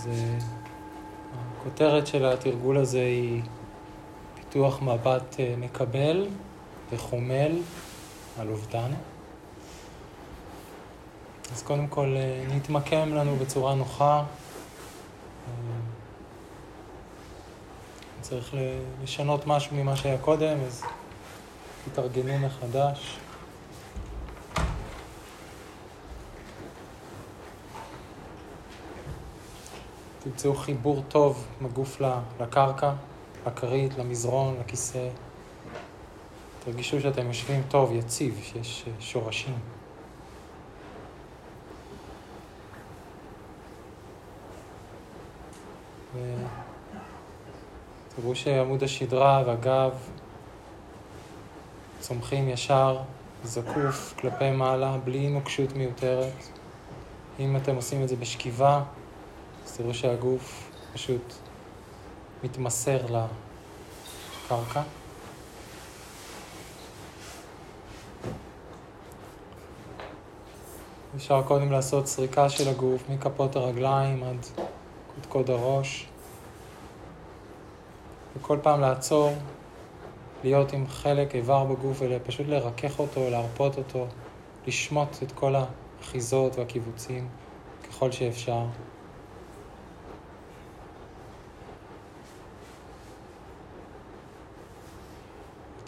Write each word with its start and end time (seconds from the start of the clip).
אז 0.00 0.06
uh, 0.06 0.42
הכותרת 1.60 2.06
של 2.06 2.24
התרגול 2.24 2.78
הזה 2.78 3.00
היא 3.00 3.42
פיתוח 4.34 4.82
מבט 4.82 5.34
uh, 5.34 5.38
מקבל 5.58 6.28
וחומל 6.92 7.58
על 8.38 8.48
אובדן. 8.48 8.90
אז 11.52 11.62
קודם 11.62 11.86
כל 11.86 12.16
uh, 12.16 12.52
נתמקם 12.54 13.14
לנו 13.14 13.36
בצורה 13.36 13.74
נוחה. 13.74 14.24
צריך 18.20 18.54
לשנות 19.02 19.46
משהו 19.46 19.76
ממה 19.76 19.96
שהיה 19.96 20.18
קודם, 20.18 20.58
אז 20.66 20.82
תתארגנו 21.84 22.38
מחדש. 22.46 23.18
תמצאו 30.40 30.54
חיבור 30.54 31.02
טוב 31.08 31.46
בגוף 31.62 32.02
לקרקע, 32.40 32.92
לכרית, 33.46 33.98
למזרון, 33.98 34.56
לכיסא. 34.60 35.08
תרגישו 36.64 37.00
שאתם 37.00 37.26
יושבים 37.26 37.62
טוב, 37.68 37.92
יציב, 37.92 38.40
שיש 38.42 38.84
שורשים. 39.00 39.58
תראו 48.16 48.34
שעמוד 48.34 48.82
השדרה 48.82 49.42
והגב 49.46 49.92
צומחים 51.98 52.48
ישר, 52.48 52.98
זקוף, 53.44 54.14
כלפי 54.20 54.50
מעלה, 54.50 54.96
בלי 55.04 55.28
נוקשות 55.28 55.72
מיותרת. 55.72 56.32
אם 57.40 57.56
אתם 57.56 57.74
עושים 57.74 58.02
את 58.02 58.08
זה 58.08 58.16
בשכיבה, 58.16 58.82
אז 59.70 59.76
תראו 59.76 59.94
שהגוף 59.94 60.70
פשוט 60.92 61.34
מתמסר 62.44 62.98
לקרקע. 64.46 64.82
אפשר 71.16 71.42
קודם 71.42 71.72
לעשות 71.72 72.06
סריקה 72.06 72.48
של 72.48 72.68
הגוף 72.68 73.02
מכפות 73.08 73.56
הרגליים 73.56 74.22
עד 74.22 74.46
קודקוד 75.14 75.50
הראש. 75.50 76.06
וכל 78.36 78.58
פעם 78.62 78.80
לעצור, 78.80 79.32
להיות 80.44 80.72
עם 80.72 80.86
חלק 80.88 81.34
איבר 81.34 81.64
בגוף 81.64 82.02
ופשוט 82.10 82.46
לרכך 82.46 82.98
אותו, 82.98 83.30
להרפות 83.30 83.78
אותו, 83.78 84.06
לשמוט 84.66 85.22
את 85.22 85.32
כל 85.32 85.54
האחיזות 85.54 86.58
והקיבוצים 86.58 87.28
ככל 87.88 88.12
שאפשר. 88.12 88.64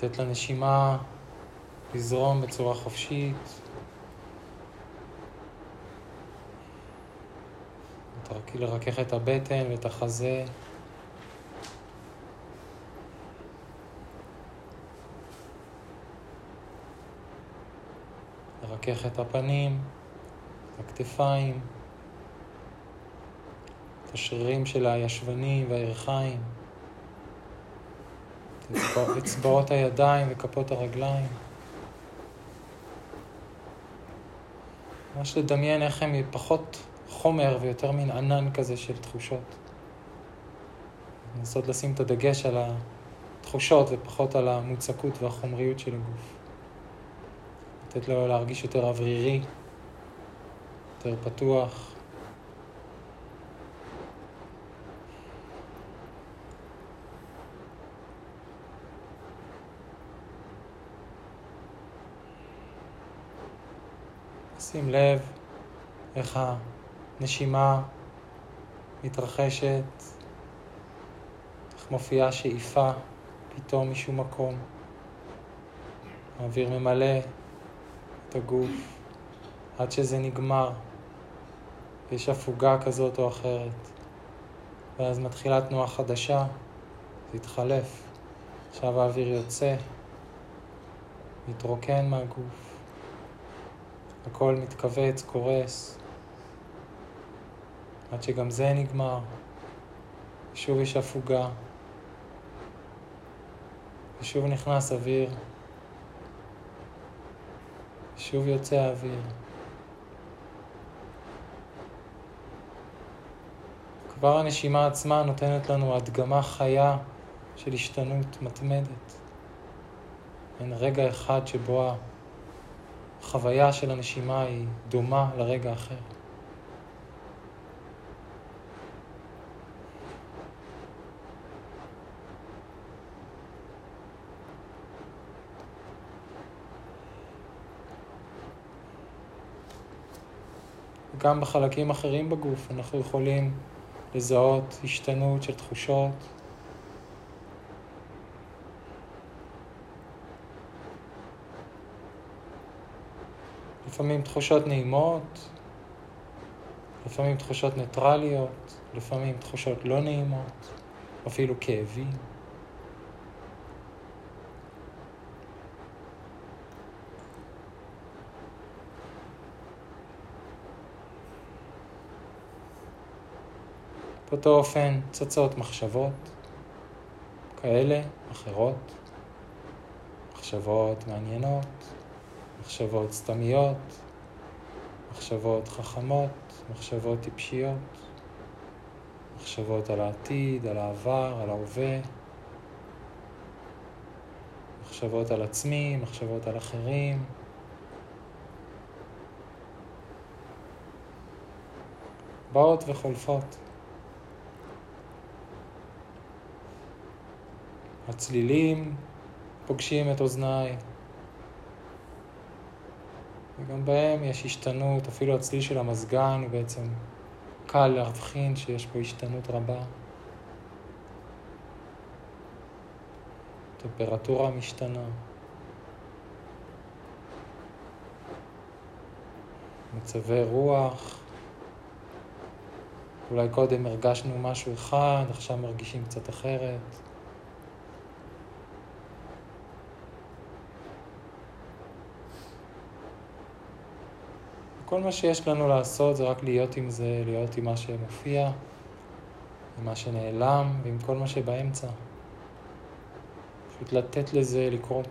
לתת 0.02 0.18
לנשימה 0.18 0.98
לזרום 1.94 2.40
בצורה 2.40 2.74
חופשית. 2.74 3.36
לרכך 8.54 8.98
את 8.98 9.12
הבטן 9.12 9.64
ואת 9.70 9.84
החזה. 9.84 10.44
לרכך 18.62 19.06
את 19.06 19.18
הפנים, 19.18 19.80
את 20.74 20.80
הכתפיים, 20.80 21.60
את 24.04 24.14
השרירים 24.14 24.66
של 24.66 24.86
הישבנים 24.86 25.70
והירכיים. 25.70 26.61
אצבעות 29.18 29.70
הידיים 29.70 30.28
וכפות 30.30 30.70
הרגליים. 30.70 31.26
ממש 35.16 35.36
לדמיין 35.36 35.82
איך 35.82 36.02
הם 36.02 36.14
פחות 36.30 36.82
חומר 37.08 37.58
ויותר 37.60 37.90
מין 37.90 38.10
ענן 38.10 38.52
כזה 38.54 38.76
של 38.76 38.96
תחושות. 38.96 39.54
לנסות 41.38 41.68
לשים 41.68 41.92
את 41.92 42.00
הדגש 42.00 42.46
על 42.46 42.56
התחושות 43.40 43.86
ופחות 43.90 44.34
על 44.34 44.48
המוצקות 44.48 45.22
והחומריות 45.22 45.78
של 45.78 45.94
הגוף. 45.94 46.34
לתת 47.88 48.08
לו 48.08 48.28
להרגיש 48.28 48.64
יותר 48.64 48.84
אוורירי, 48.84 49.40
יותר 50.96 51.16
פתוח. 51.24 51.92
שים 64.72 64.90
לב 64.90 65.20
איך 66.16 66.40
הנשימה 67.20 67.82
מתרחשת, 69.04 69.82
איך 71.76 71.90
מופיעה 71.90 72.32
שאיפה 72.32 72.90
פתאום 73.54 73.90
משום 73.90 74.20
מקום. 74.20 74.58
האוויר 76.40 76.78
ממלא 76.78 77.18
את 78.28 78.34
הגוף 78.34 78.98
עד 79.78 79.92
שזה 79.92 80.18
נגמר. 80.18 80.72
יש 82.12 82.28
הפוגה 82.28 82.78
כזאת 82.84 83.18
או 83.18 83.28
אחרת. 83.28 83.88
ואז 84.98 85.18
מתחילה 85.18 85.60
תנועה 85.60 85.86
חדשה, 85.86 86.46
זה 87.30 87.36
יתחלף. 87.36 88.02
עכשיו 88.70 89.00
האוויר 89.00 89.28
יוצא, 89.28 89.76
מתרוקן 91.48 92.06
מהגוף. 92.06 92.71
הכל 94.26 94.56
מתכווץ, 94.62 95.22
קורס, 95.22 95.98
עד 98.12 98.22
שגם 98.22 98.50
זה 98.50 98.72
נגמר. 98.72 99.20
ושוב 100.52 100.80
יש 100.80 100.96
הפוגה, 100.96 101.48
ושוב 104.20 104.46
נכנס 104.46 104.92
אוויר, 104.92 105.30
ושוב 108.16 108.46
יוצא 108.46 108.76
האוויר. 108.76 109.20
כבר 114.14 114.38
הנשימה 114.38 114.86
עצמה 114.86 115.22
נותנת 115.22 115.70
לנו 115.70 115.96
הדגמה 115.96 116.42
חיה 116.42 116.98
של 117.56 117.72
השתנות 117.72 118.42
מתמדת. 118.42 119.12
אין 120.60 120.72
רגע 120.72 121.08
אחד 121.08 121.46
שבו 121.46 121.94
החוויה 123.22 123.72
של 123.72 123.90
הנשימה 123.90 124.42
היא 124.42 124.66
דומה 124.88 125.30
לרגע 125.36 125.72
אחר. 125.72 125.94
גם 141.18 141.40
בחלקים 141.40 141.90
אחרים 141.90 142.30
בגוף 142.30 142.70
אנחנו 142.70 143.00
יכולים 143.00 143.54
לזהות 144.14 144.80
השתנות 144.84 145.42
של 145.42 145.54
תחושות, 145.54 146.41
לפעמים 153.86 154.22
תחושות 154.22 154.66
נעימות, 154.66 155.48
לפעמים 157.06 157.36
תחושות 157.36 157.76
ניטרליות, 157.76 158.78
לפעמים 158.94 159.36
תחושות 159.38 159.84
לא 159.84 160.00
נעימות, 160.00 160.68
אפילו 161.26 161.54
כאבים. 161.60 162.10
באותו 174.30 174.50
אופן 174.50 175.00
צצות 175.10 175.58
מחשבות 175.58 176.30
כאלה, 177.62 178.02
אחרות, 178.30 178.94
מחשבות 180.32 181.06
מעניינות, 181.06 181.66
מחשבות 182.62 183.12
סתמיות, 183.12 183.76
מחשבות 185.12 185.68
חכמות, 185.68 186.62
מחשבות 186.70 187.20
טיפשיות, 187.20 187.78
מחשבות 189.36 189.90
על 189.90 190.00
העתיד, 190.00 190.66
על 190.66 190.78
העבר, 190.78 191.38
על 191.42 191.50
ההווה, 191.50 192.00
מחשבות 194.82 195.30
על 195.30 195.42
עצמי, 195.42 195.96
מחשבות 195.96 196.46
על 196.46 196.56
אחרים. 196.56 197.24
באות 202.52 202.84
וחולפות. 202.86 203.56
הצלילים 208.08 208.96
פוגשים 209.66 210.12
את 210.12 210.20
אוזניי. 210.20 210.76
וגם 213.66 213.84
בהם 213.84 214.24
יש 214.24 214.44
השתנות, 214.44 215.08
אפילו 215.08 215.34
הצליל 215.34 215.60
של 215.60 215.78
המזגן 215.78 216.40
הוא 216.42 216.50
בעצם 216.50 216.82
קל 217.66 217.86
להבחין 217.86 218.56
שיש 218.56 218.86
פה 218.86 218.98
השתנות 218.98 219.50
רבה. 219.50 219.82
טמפרטורה 223.76 224.50
משתנה. 224.50 225.04
מצבי 229.96 230.44
רוח. 230.44 231.18
אולי 233.30 233.48
קודם 233.48 233.86
הרגשנו 233.86 234.38
משהו 234.38 234.74
אחד, 234.74 235.24
עכשיו 235.30 235.56
מרגישים 235.56 236.04
קצת 236.04 236.28
אחרת. 236.28 237.11
כל 244.92 245.00
מה 245.00 245.12
שיש 245.12 245.48
לנו 245.48 245.68
לעשות 245.68 246.16
זה 246.16 246.24
רק 246.24 246.42
להיות 246.42 246.76
עם 246.76 246.90
זה, 246.90 247.22
להיות 247.26 247.56
עם 247.56 247.64
מה 247.64 247.76
שמופיע, 247.76 248.50
עם 249.78 249.84
מה 249.84 249.96
שנעלם 249.96 250.66
ועם 250.82 250.98
כל 251.06 251.16
מה 251.16 251.26
שבאמצע. 251.26 251.86
פשוט 253.68 253.92
לתת 253.92 254.32
לזה 254.32 254.68
לקרות. 254.72 255.08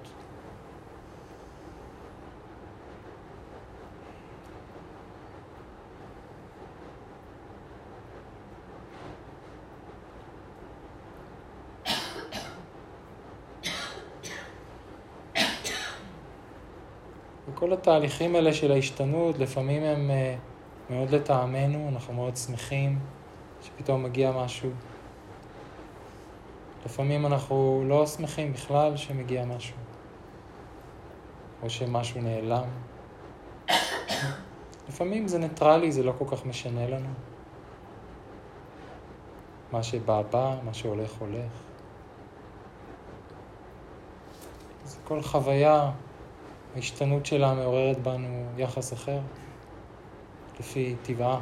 וכל 17.50 17.74
התהליכים 17.91 18.35
האלה 18.35 18.53
של 18.53 18.71
ההשתנות, 18.71 19.39
לפעמים 19.39 19.83
הם 19.83 20.11
אה, 20.11 20.35
מאוד 20.89 21.09
לטעמנו, 21.09 21.89
אנחנו 21.89 22.13
מאוד 22.13 22.38
שמחים 22.38 22.99
שפתאום 23.61 24.03
מגיע 24.03 24.31
משהו. 24.31 24.69
לפעמים 26.85 27.25
אנחנו 27.25 27.83
לא 27.88 28.05
שמחים 28.07 28.53
בכלל 28.53 28.97
שמגיע 28.97 29.45
משהו, 29.45 29.75
או 31.63 31.69
שמשהו 31.69 32.21
נעלם. 32.21 32.63
לפעמים 34.89 35.27
זה 35.27 35.39
ניטרלי, 35.39 35.91
זה 35.91 36.03
לא 36.03 36.13
כל 36.17 36.25
כך 36.31 36.45
משנה 36.45 36.88
לנו. 36.88 37.09
מה 39.71 39.83
שבא 39.83 40.21
בא, 40.21 40.55
מה 40.63 40.73
שהולך 40.73 41.13
הולך. 41.19 41.51
זה 44.85 44.97
כל 45.03 45.21
חוויה, 45.21 45.91
ההשתנות 46.75 47.25
שלה 47.25 47.53
מעוררת 47.53 47.97
בנו 48.03 48.45
יחס 48.57 48.94
אחר, 48.94 49.19
לפי 50.59 50.95
טבעה. 51.03 51.41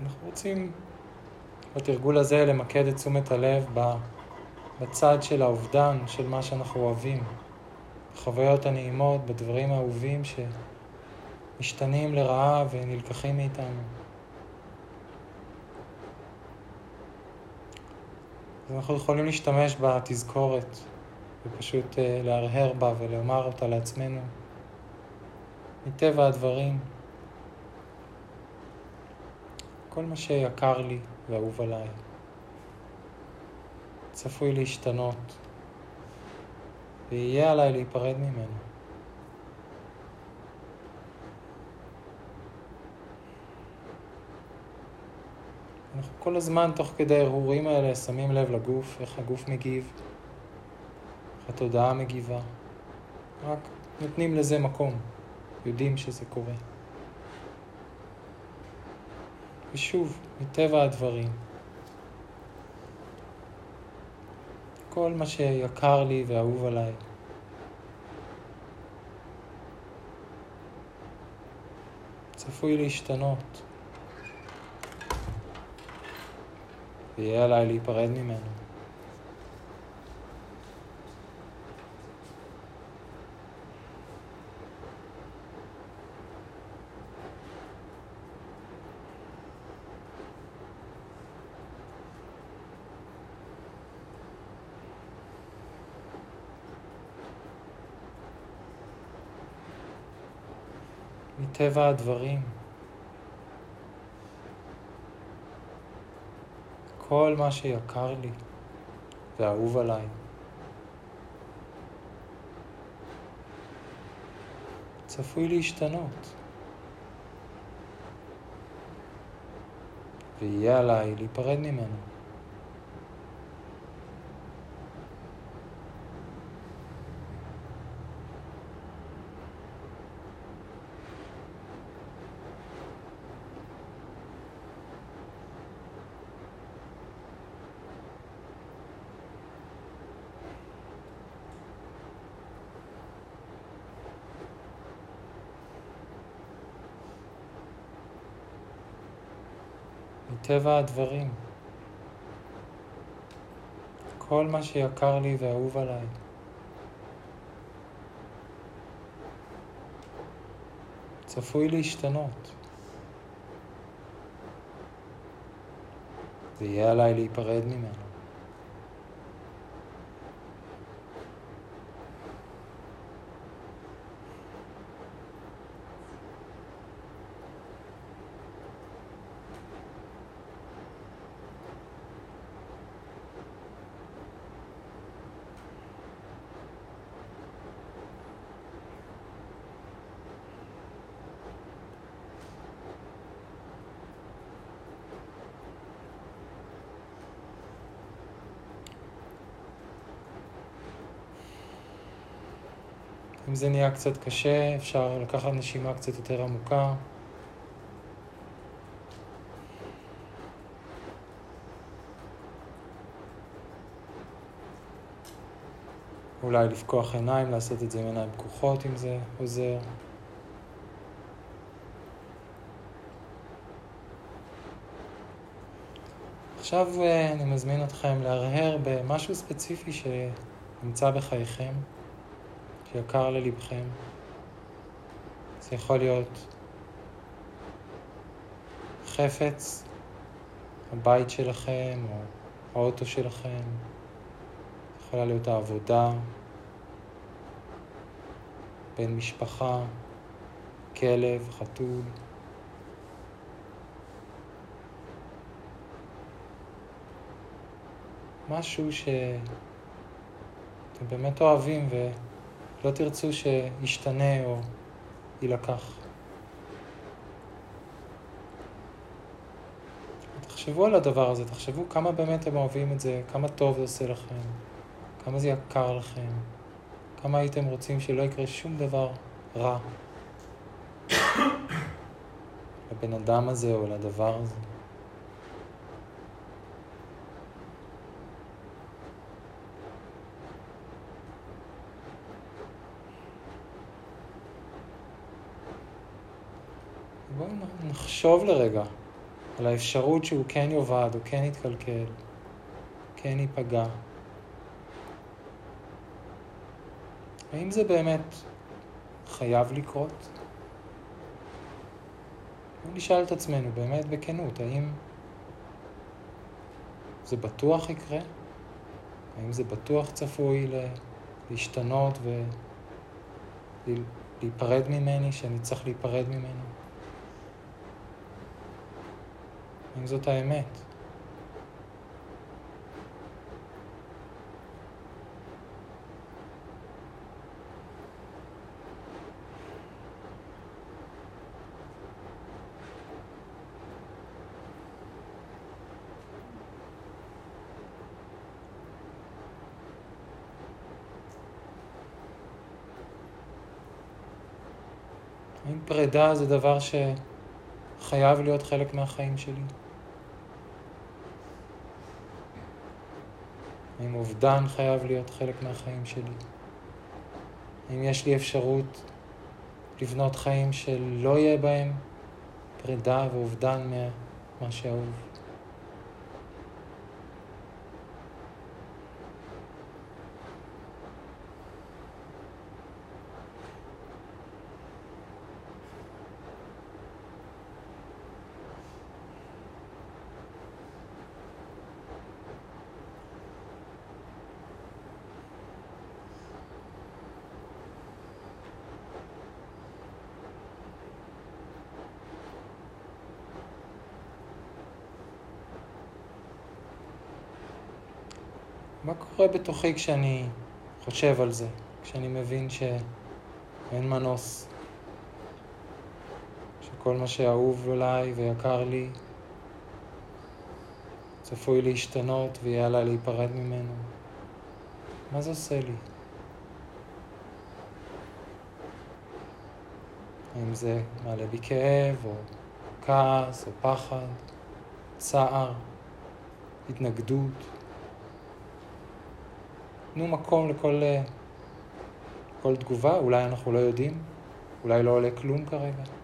אנחנו 0.00 0.26
רוצים 0.26 0.72
בתרגול 1.78 2.18
הזה 2.18 2.44
למקד 2.44 2.86
את 2.86 2.96
תשומת 2.96 3.30
הלב 3.30 3.66
בצד 4.80 5.22
של 5.22 5.42
האובדן, 5.42 5.98
של 6.06 6.26
מה 6.28 6.42
שאנחנו 6.42 6.80
אוהבים, 6.80 7.24
בחוויות 8.14 8.66
הנעימות, 8.66 9.26
בדברים 9.26 9.72
האהובים 9.72 10.22
שמשתנים 11.60 12.14
לרעה 12.14 12.64
ונלקחים 12.70 13.36
מאיתנו. 13.36 13.82
אז 18.70 18.76
אנחנו 18.76 18.96
יכולים 18.96 19.24
להשתמש 19.26 19.76
בתזכורת 19.80 20.78
ופשוט 21.46 21.94
uh, 21.94 21.98
להרהר 22.24 22.72
בה 22.72 22.92
ולומר 22.98 23.44
אותה 23.44 23.66
לעצמנו. 23.66 24.20
מטבע 25.86 26.26
הדברים, 26.26 26.78
כל 29.98 30.04
מה 30.04 30.16
שיקר 30.16 30.78
לי 30.78 30.98
ואהוב 31.28 31.60
עליי 31.60 31.88
צפוי 34.12 34.52
להשתנות 34.52 35.36
ויהיה 37.08 37.52
עליי 37.52 37.72
להיפרד 37.72 38.16
ממנו. 38.16 38.56
אנחנו 45.96 46.12
כל 46.18 46.36
הזמן, 46.36 46.70
תוך 46.76 46.92
כדי 46.96 47.16
ההרהורים 47.16 47.66
האלה, 47.66 47.94
שמים 47.94 48.32
לב 48.32 48.50
לגוף, 48.50 49.00
איך 49.00 49.18
הגוף 49.18 49.48
מגיב, 49.48 49.92
איך 51.40 51.48
התודעה 51.48 51.94
מגיבה. 51.94 52.40
רק 53.46 53.58
נותנים 54.00 54.34
לזה 54.34 54.58
מקום, 54.58 54.94
יודעים 55.66 55.96
שזה 55.96 56.24
קורה. 56.24 56.77
ושוב, 59.74 60.18
מטבע 60.40 60.82
הדברים, 60.82 61.28
כל 64.88 65.12
מה 65.12 65.26
שיקר 65.26 66.04
לי 66.04 66.24
ואהוב 66.26 66.64
עליי, 66.64 66.92
צפוי 72.36 72.76
להשתנות, 72.76 73.62
ויהיה 77.18 77.44
עליי 77.44 77.66
להיפרד 77.66 78.08
ממנו. 78.08 78.67
מטבע 101.60 101.88
הדברים. 101.88 102.40
כל 107.08 107.34
מה 107.38 107.50
שיקר 107.50 108.14
לי 108.20 108.30
ואהוב 109.38 109.78
עליי. 109.78 110.06
צפוי 115.06 115.48
להשתנות. 115.48 116.34
ויהיה 120.40 120.78
עליי 120.78 121.14
להיפרד 121.14 121.58
ממנו. 121.58 122.07
מטבע 150.38 150.78
הדברים. 150.78 151.28
כל 154.18 154.46
מה 154.46 154.62
שיקר 154.62 155.18
לי 155.18 155.36
ואהוב 155.40 155.78
עליי. 155.78 156.06
צפוי 161.26 161.68
להשתנות. 161.68 162.50
זה 166.58 166.64
יהיה 166.64 166.90
עליי 166.90 167.14
להיפרד 167.14 167.64
ממנו. 167.64 168.07
אם 203.48 203.54
זה 203.54 203.68
נהיה 203.68 203.90
קצת 203.90 204.16
קשה, 204.16 204.76
אפשר 204.76 205.18
לקחת 205.18 205.52
נשימה 205.52 205.94
קצת 205.94 206.16
יותר 206.16 206.42
עמוקה. 206.42 206.94
אולי 216.42 216.68
לפקוח 216.68 217.14
עיניים, 217.14 217.50
לעשות 217.50 217.82
את 217.82 217.90
זה 217.90 218.00
עם 218.00 218.06
עיניים 218.06 218.30
פקוחות 218.36 218.86
אם 218.86 218.96
זה 218.96 219.18
עוזר. 219.38 219.78
עכשיו 226.58 227.02
אה, 227.02 227.32
אני 227.32 227.44
מזמין 227.44 227.84
אתכם 227.84 228.22
להרהר 228.22 228.78
במשהו 228.82 229.34
ספציפי 229.34 229.92
שנמצא 229.92 231.10
בחייכם, 231.10 231.72
שיקר 232.92 233.30
ללבכם. 233.30 233.84
זה 235.60 235.74
יכול 235.74 235.98
להיות 235.98 236.46
חפץ, 239.06 239.84
הבית 240.92 241.30
שלכם 241.30 242.06
או 242.10 242.22
האוטו 242.74 243.06
שלכם, 243.06 243.62
יכולה 245.00 245.24
להיות 245.24 245.48
העבודה, 245.48 246.12
בן 248.98 249.16
משפחה, 249.16 249.84
כלב, 250.96 251.50
חתול. 251.50 252.02
משהו 258.48 258.92
שאתם 258.92 259.46
באמת 261.08 261.40
אוהבים 261.40 261.88
ולא 262.84 262.90
תרצו 262.90 263.28
שישתנה 263.32 264.44
או 264.44 264.60
יילקח. 265.42 265.98
תחשבו 270.40 270.86
על 270.86 270.94
הדבר 270.94 271.30
הזה, 271.30 271.44
תחשבו 271.44 271.88
כמה 271.88 272.12
באמת 272.12 272.40
אתם 272.40 272.56
אוהבים 272.56 272.92
את 272.92 273.00
זה, 273.00 273.22
כמה 273.32 273.48
טוב 273.48 273.76
זה 273.76 273.82
עושה 273.82 274.06
לכם, 274.06 274.34
כמה 275.24 275.38
זה 275.38 275.48
יקר 275.48 275.96
לכם, 275.96 276.30
כמה 277.22 277.38
הייתם 277.38 277.64
רוצים 277.64 278.00
שלא 278.00 278.22
יקרה 278.22 278.46
שום 278.46 278.76
דבר 278.76 279.10
רע 279.56 279.78
לבן 282.92 283.12
אדם 283.12 283.48
הזה 283.48 283.74
או 283.74 283.86
לדבר 283.86 284.36
הזה. 284.36 284.54
בואו 297.38 297.50
נחשוב 298.18 298.44
לרגע 298.44 298.82
על 299.58 299.66
האפשרות 299.66 300.24
שהוא 300.24 300.44
כן 300.48 300.68
יאבד, 300.70 301.10
או 301.14 301.20
כן 301.24 301.44
יתקלקל, 301.44 302.04
כן 303.16 303.38
ייפגע. 303.38 303.84
האם 307.52 307.70
זה 307.70 307.84
באמת 307.84 308.34
חייב 309.26 309.72
לקרות? 309.72 310.28
בואו 312.84 312.94
נשאל 312.94 313.22
את 313.22 313.32
עצמנו 313.32 313.70
באמת 313.74 314.04
בכנות, 314.04 314.60
האם 314.60 314.92
זה 317.24 317.36
בטוח 317.36 317.90
יקרה? 317.90 318.18
האם 319.36 319.52
זה 319.52 319.64
בטוח 319.64 320.10
צפוי 320.10 320.70
להשתנות 321.50 322.18
ולהיפרד 323.86 324.88
ממני, 324.88 325.32
שאני 325.32 325.58
צריך 325.58 325.84
להיפרד 325.84 326.28
ממנו? 326.28 326.77
אם 330.00 330.06
זאת 330.06 330.28
האמת. 330.28 330.64
האם 355.68 355.78
פרידה 355.84 356.34
זה 356.34 356.46
דבר 356.46 356.78
שחייב 358.00 358.40
להיות 358.40 358.62
חלק 358.62 358.94
מהחיים 358.94 359.38
שלי? 359.38 359.62
האם 364.00 364.14
אובדן 364.14 364.68
חייב 364.68 365.04
להיות 365.04 365.30
חלק 365.30 365.62
מהחיים 365.62 366.06
שלי? 366.06 366.22
האם 367.90 368.02
יש 368.02 368.26
לי 368.26 368.36
אפשרות 368.36 369.02
לבנות 370.00 370.36
חיים 370.36 370.72
שלא 370.72 371.38
יהיה 371.38 371.56
בהם 371.56 371.92
פרידה 372.82 373.28
ואובדן 373.32 373.80
ממה 374.60 374.70
שאהוב? 374.70 375.27
מה 409.08 409.14
קורה 409.14 409.48
בתוכי 409.48 409.94
כשאני 409.94 410.46
חושב 411.04 411.40
על 411.40 411.52
זה, 411.52 411.66
כשאני 412.02 412.28
מבין 412.28 412.70
שאין 412.70 414.08
מנוס, 414.08 414.68
שכל 416.80 417.16
מה 417.16 417.26
שאהוב 417.26 417.90
עליי 417.90 418.32
ויקר 418.32 418.84
לי 418.84 419.08
צפוי 421.42 421.82
להשתנות 421.82 422.58
ויהיה 422.62 422.86
עליי 422.86 423.04
להיפרד 423.04 423.50
ממנו? 423.54 423.92
מה 425.32 425.40
זה 425.40 425.50
עושה 425.50 425.80
לי? 425.80 425.94
האם 430.56 430.74
זה 430.74 431.02
מעלה 431.24 431.46
בי 431.46 431.58
כאב, 431.62 432.16
או 432.24 432.34
כעס, 433.02 433.66
או 433.66 433.72
פחד, 433.80 434.26
צער, 435.18 435.72
התנגדות? 436.90 437.77
תנו 440.18 440.28
מקום 440.28 440.68
לכל, 440.70 441.02
לכל 442.58 442.76
תגובה, 442.76 443.16
אולי 443.16 443.44
אנחנו 443.44 443.72
לא 443.72 443.78
יודעים, 443.78 444.22
אולי 444.84 445.02
לא 445.02 445.10
עולה 445.10 445.30
כלום 445.30 445.66
כרגע. 445.66 446.17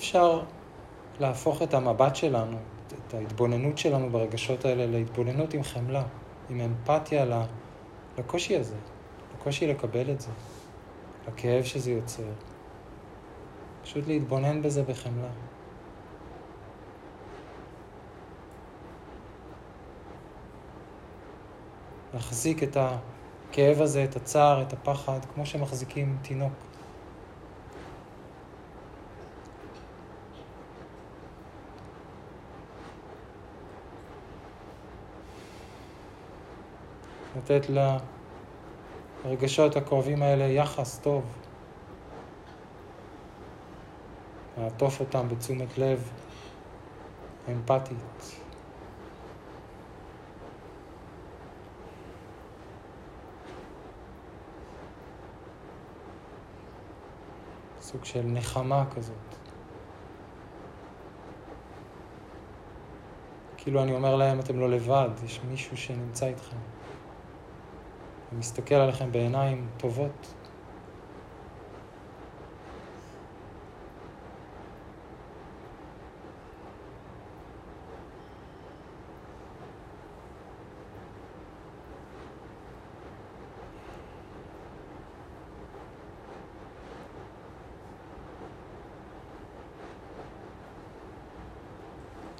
אפשר 0.00 0.42
להפוך 1.20 1.62
את 1.62 1.74
המבט 1.74 2.16
שלנו, 2.16 2.56
את 3.08 3.14
ההתבוננות 3.14 3.78
שלנו 3.78 4.10
ברגשות 4.10 4.64
האלה 4.64 4.86
להתבוננות 4.86 5.54
עם 5.54 5.62
חמלה, 5.62 6.02
עם 6.50 6.60
אמפתיה 6.60 7.44
לקושי 8.18 8.56
הזה, 8.56 8.76
לקושי 9.34 9.66
לקבל 9.66 10.10
את 10.10 10.20
זה, 10.20 10.30
לכאב 11.28 11.64
שזה 11.64 11.90
יוצר. 11.90 12.22
פשוט 13.82 14.06
להתבונן 14.06 14.62
בזה 14.62 14.82
בחמלה. 14.82 15.30
להחזיק 22.14 22.62
את 22.62 22.76
הכאב 22.76 23.80
הזה, 23.82 24.04
את 24.04 24.16
הצער, 24.16 24.62
את 24.62 24.72
הפחד, 24.72 25.18
כמו 25.34 25.46
שמחזיקים 25.46 26.16
תינוק. 26.22 26.69
לתת 37.40 37.66
לרגשות 39.24 39.76
הכואבים 39.76 40.22
האלה 40.22 40.44
יחס 40.44 40.98
טוב. 40.98 41.24
לעטוף 44.58 45.00
אותם 45.00 45.28
בתשומת 45.28 45.78
לב 45.78 46.10
אמפתית. 47.48 48.40
סוג 57.80 58.04
של 58.04 58.22
נחמה 58.24 58.84
כזאת. 58.94 59.14
כאילו 63.56 63.82
אני 63.82 63.92
אומר 63.92 64.16
להם, 64.16 64.40
אתם 64.40 64.60
לא 64.60 64.70
לבד, 64.70 65.08
יש 65.24 65.40
מישהו 65.50 65.76
שנמצא 65.76 66.26
איתכם. 66.26 66.56
ומסתכל 68.32 68.74
עליכם 68.74 69.12
בעיניים 69.12 69.68
טובות. 69.76 70.34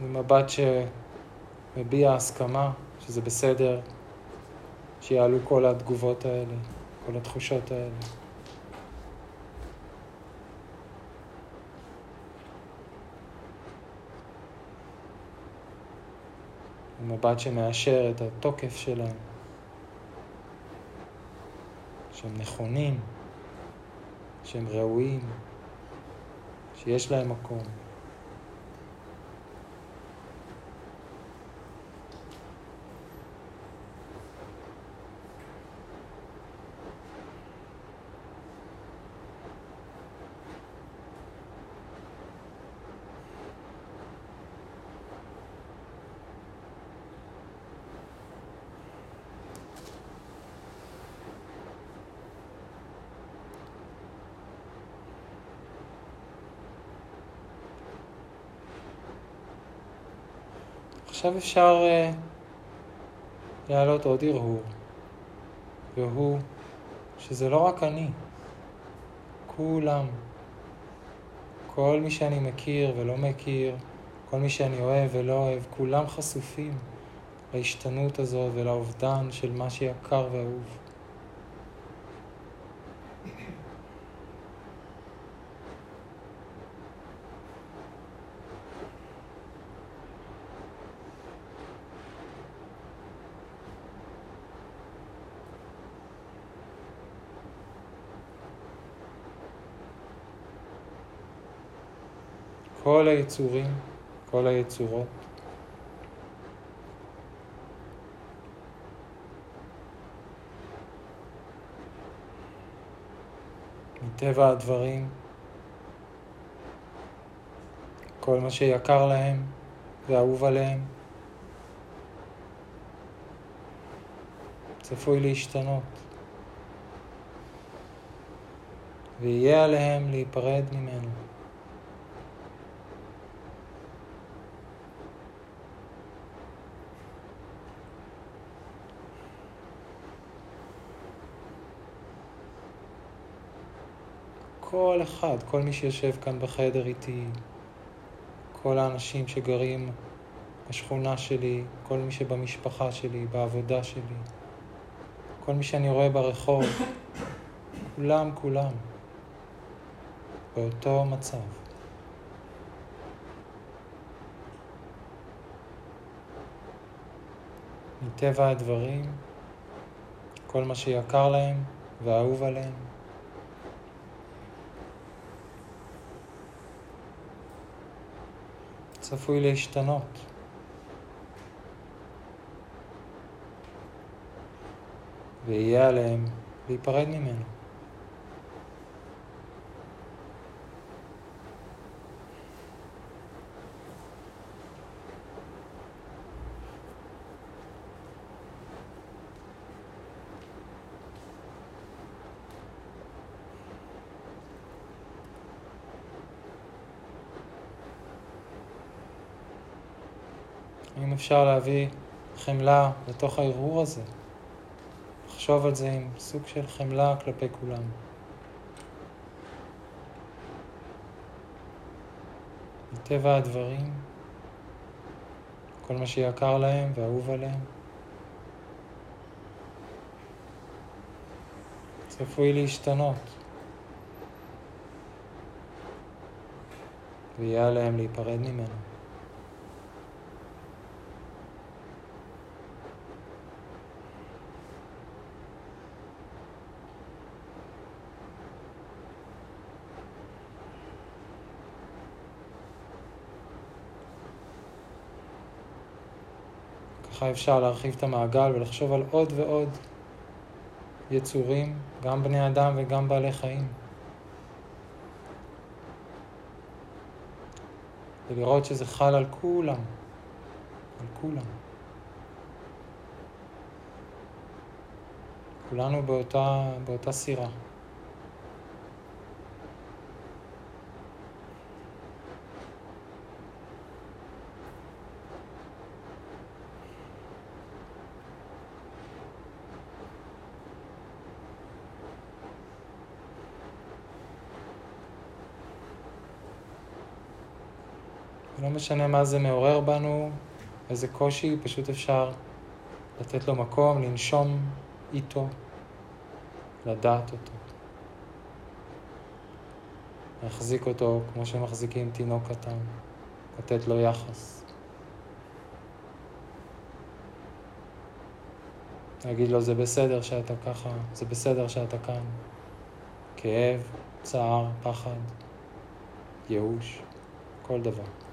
מבט 0.00 0.44
שמביע 1.76 2.12
הסכמה, 2.12 2.72
שזה 3.00 3.20
בסדר, 3.20 3.80
שיעלו 5.00 5.38
כל 5.44 5.66
התגובות 5.66 6.24
האלה, 6.24 6.54
כל 7.06 7.16
התחושות 7.16 7.70
האלה. 7.70 7.90
מבט 17.06 17.38
שמאשר 17.38 18.10
את 18.10 18.20
התוקף 18.20 18.76
שלהם, 18.76 19.16
שהם 22.12 22.34
נכונים, 22.38 23.00
שהם 24.44 24.68
ראויים, 24.68 25.20
שיש 26.76 27.12
להם 27.12 27.30
מקום. 27.30 27.62
עכשיו 61.20 61.36
אפשר 61.36 61.82
uh, 61.82 62.14
להעלות 63.68 64.04
עוד 64.04 64.24
הרהור, 64.24 64.62
והוא 65.96 66.38
שזה 67.18 67.48
לא 67.48 67.56
רק 67.56 67.82
אני, 67.82 68.06
כולם, 69.56 70.06
כל 71.74 72.00
מי 72.02 72.10
שאני 72.10 72.38
מכיר 72.38 72.94
ולא 72.96 73.16
מכיר, 73.16 73.76
כל 74.30 74.38
מי 74.38 74.50
שאני 74.50 74.80
אוהב 74.80 75.10
ולא 75.12 75.32
אוהב, 75.32 75.62
כולם 75.70 76.06
חשופים 76.06 76.78
להשתנות 77.54 78.18
הזו 78.18 78.48
ולאובדן 78.54 79.28
של 79.30 79.52
מה 79.52 79.70
שיקר 79.70 80.28
ואהוב. 80.32 80.78
כל 103.00 103.08
היצורים, 103.08 103.74
כל 104.30 104.46
היצורות. 104.46 105.06
מטבע 114.02 114.48
הדברים, 114.48 115.08
כל 118.20 118.40
מה 118.40 118.50
שיקר 118.50 119.06
להם 119.06 119.42
ואהוב 120.08 120.44
עליהם, 120.44 120.80
צפוי 124.82 125.20
להשתנות, 125.20 125.82
ויהיה 129.20 129.64
עליהם 129.64 130.10
להיפרד 130.10 130.64
ממנו. 130.72 131.29
כל 144.70 144.98
אחד, 145.02 145.36
כל 145.50 145.62
מי 145.62 145.72
שיושב 145.72 146.10
כאן 146.22 146.38
בחדר 146.38 146.86
איתי, 146.86 147.24
כל 148.62 148.78
האנשים 148.78 149.28
שגרים 149.28 149.92
בשכונה 150.68 151.16
שלי, 151.16 151.64
כל 151.82 151.98
מי 151.98 152.12
שבמשפחה 152.12 152.92
שלי, 152.92 153.26
בעבודה 153.26 153.84
שלי, 153.84 154.20
כל 155.44 155.52
מי 155.52 155.62
שאני 155.62 155.90
רואה 155.90 156.08
ברחוב, 156.08 156.64
כולם, 157.96 158.30
כולם, 158.34 158.72
באותו 160.56 161.04
מצב. 161.04 161.38
מטבע 168.02 168.48
הדברים, 168.48 169.12
כל 170.46 170.64
מה 170.64 170.74
שיקר 170.74 171.28
להם 171.28 171.64
ואהוב 172.04 172.42
עליהם, 172.42 172.89
צפוי 179.10 179.40
להשתנות. 179.40 180.18
ויהיה 185.46 185.88
עליהם 185.88 186.24
להיפרד 186.68 187.08
ממנו. 187.08 187.44
אם 211.04 211.09
אפשר 211.20 211.44
להביא 211.44 211.88
חמלה 212.36 212.90
לתוך 213.08 213.38
הערעור 213.38 213.82
הזה, 213.82 214.02
לחשוב 215.26 215.66
על 215.66 215.74
זה 215.74 215.90
עם 215.90 216.08
סוג 216.18 216.42
של 216.46 216.66
חמלה 216.66 217.16
כלפי 217.24 217.46
כולם. 217.60 217.82
מטבע 222.92 223.36
הדברים, 223.36 223.92
כל 225.86 225.96
מה 225.96 226.06
שיקר 226.06 226.58
להם 226.58 226.92
ואהוב 226.94 227.30
עליהם, 227.30 227.60
צפוי 232.08 232.52
להשתנות, 232.52 233.36
ויהיה 237.38 237.68
עליהם 237.68 237.96
להיפרד 237.96 238.38
ממנו. 238.38 238.89
ככה 257.20 257.30
אפשר 257.30 257.60
להרחיב 257.60 257.94
את 257.98 258.02
המעגל 258.02 258.52
ולחשוב 258.54 258.92
על 258.92 259.02
עוד 259.10 259.32
ועוד 259.36 259.68
יצורים, 261.10 261.78
גם 262.02 262.22
בני 262.22 262.46
אדם 262.46 262.72
וגם 262.76 263.08
בעלי 263.08 263.32
חיים. 263.32 263.68
ולראות 268.28 268.64
שזה 268.64 268.86
חל 268.86 269.14
על 269.14 269.26
כולם, 269.30 269.80
על 271.00 271.06
כולם. 271.20 271.44
כולנו 275.70 276.02
באותה, 276.02 276.72
באותה 276.84 277.12
סירה. 277.12 277.48
משנה 298.80 299.06
מה 299.06 299.24
זה 299.24 299.38
מעורר 299.38 299.80
בנו, 299.80 300.30
איזה 300.90 301.08
קושי, 301.08 301.56
פשוט 301.62 301.88
אפשר 301.88 302.30
לתת 303.20 303.48
לו 303.48 303.54
מקום, 303.54 304.02
לנשום 304.02 304.58
איתו, 305.12 305.48
לדעת 306.86 307.32
אותו. 307.32 307.52
להחזיק 310.42 310.86
אותו 310.86 311.20
כמו 311.32 311.46
שמחזיקים 311.46 312.10
תינוק 312.10 312.42
קטן, 312.48 312.78
לתת 313.58 313.88
לו 313.88 314.00
יחס. 314.00 314.64
להגיד 319.24 319.48
לו, 319.48 319.60
זה 319.60 319.74
בסדר 319.74 320.22
שאתה 320.22 320.54
ככה, 320.66 320.90
זה 321.14 321.26
בסדר 321.26 321.68
שאתה 321.68 321.98
כאן. 321.98 322.22
כאב, 323.36 323.92
צער, 324.22 324.68
פחד, 324.82 325.20
ייאוש, 326.50 327.02
כל 327.62 327.80
דבר. 327.80 328.29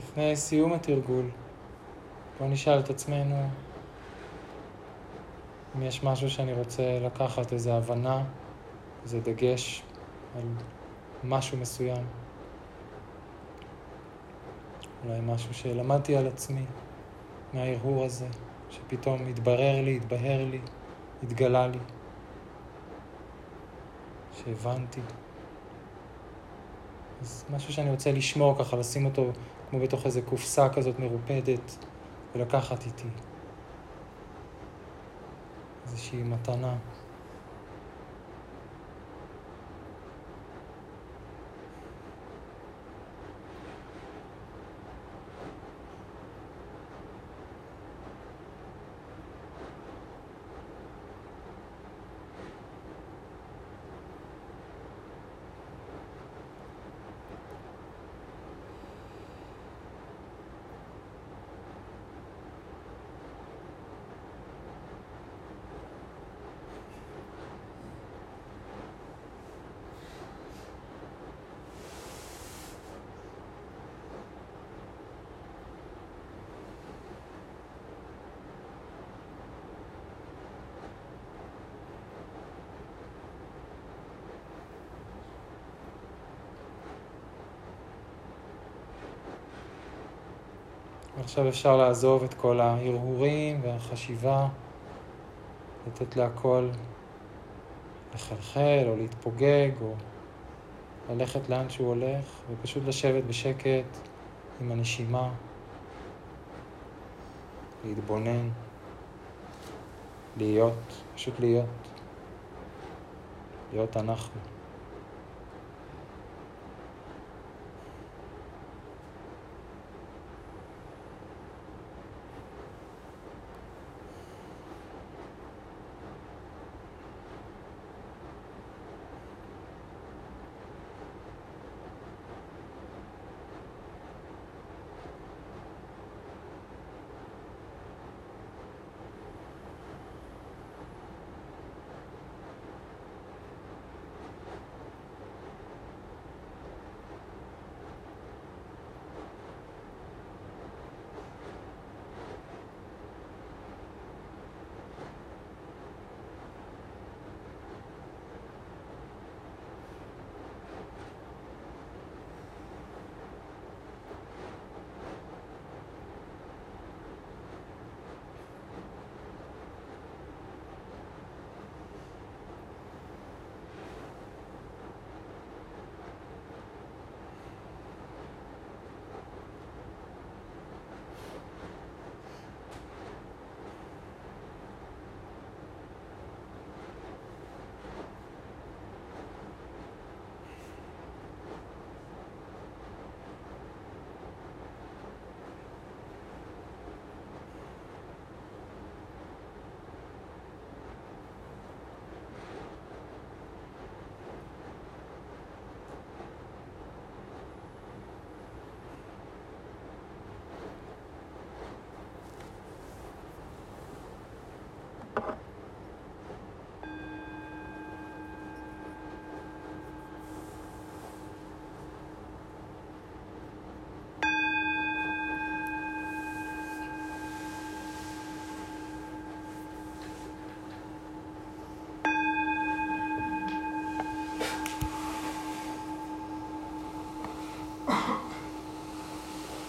לפני 0.00 0.36
סיום 0.36 0.72
התרגול, 0.72 1.30
בואו 2.38 2.50
נשאל 2.50 2.80
את 2.80 2.90
עצמנו 2.90 3.36
אם 5.76 5.82
יש 5.82 6.02
משהו 6.02 6.30
שאני 6.30 6.52
רוצה 6.52 6.98
לקחת, 7.02 7.52
איזו 7.52 7.72
הבנה, 7.72 8.24
איזה 9.02 9.20
דגש 9.20 9.82
על 10.36 10.42
משהו 11.24 11.58
מסוים. 11.58 12.06
אולי 15.04 15.20
משהו 15.22 15.54
שלמדתי 15.54 16.16
על 16.16 16.26
עצמי 16.26 16.64
מההרהור 17.52 18.04
הזה, 18.04 18.26
שפתאום 18.70 19.26
התברר 19.26 19.82
לי, 19.82 19.96
התבהר 19.96 20.44
לי, 20.50 20.60
התגלה 21.22 21.66
לי, 21.66 21.78
שהבנתי. 24.32 25.00
אז 27.20 27.44
משהו 27.50 27.72
שאני 27.72 27.90
רוצה 27.90 28.12
לשמור 28.12 28.58
ככה, 28.58 28.76
לשים 28.76 29.04
אותו 29.04 29.26
כמו 29.70 29.80
בתוך 29.80 30.06
איזה 30.06 30.22
קופסה 30.22 30.68
כזאת 30.68 30.98
מרופדת, 30.98 31.84
ולקחת 32.34 32.86
איתי. 32.86 33.08
איזושהי 35.86 36.22
מתנה. 36.22 36.76
עכשיו 91.20 91.48
אפשר 91.48 91.76
לעזוב 91.76 92.24
את 92.24 92.34
כל 92.34 92.60
ההרהורים 92.60 93.60
והחשיבה, 93.62 94.48
לתת 95.86 96.16
להכל 96.16 96.68
לחלחל 98.14 98.84
או 98.86 98.96
להתפוגג 98.96 99.70
או 99.82 99.94
ללכת 101.10 101.48
לאן 101.48 101.70
שהוא 101.70 101.88
הולך 101.88 102.42
ופשוט 102.50 102.82
לשבת 102.86 103.24
בשקט 103.24 103.96
עם 104.60 104.72
הנשימה, 104.72 105.30
להתבונן, 107.84 108.48
להיות, 110.36 111.02
פשוט 111.14 111.40
להיות, 111.40 111.66
להיות 113.72 113.96
אנחנו. 113.96 114.40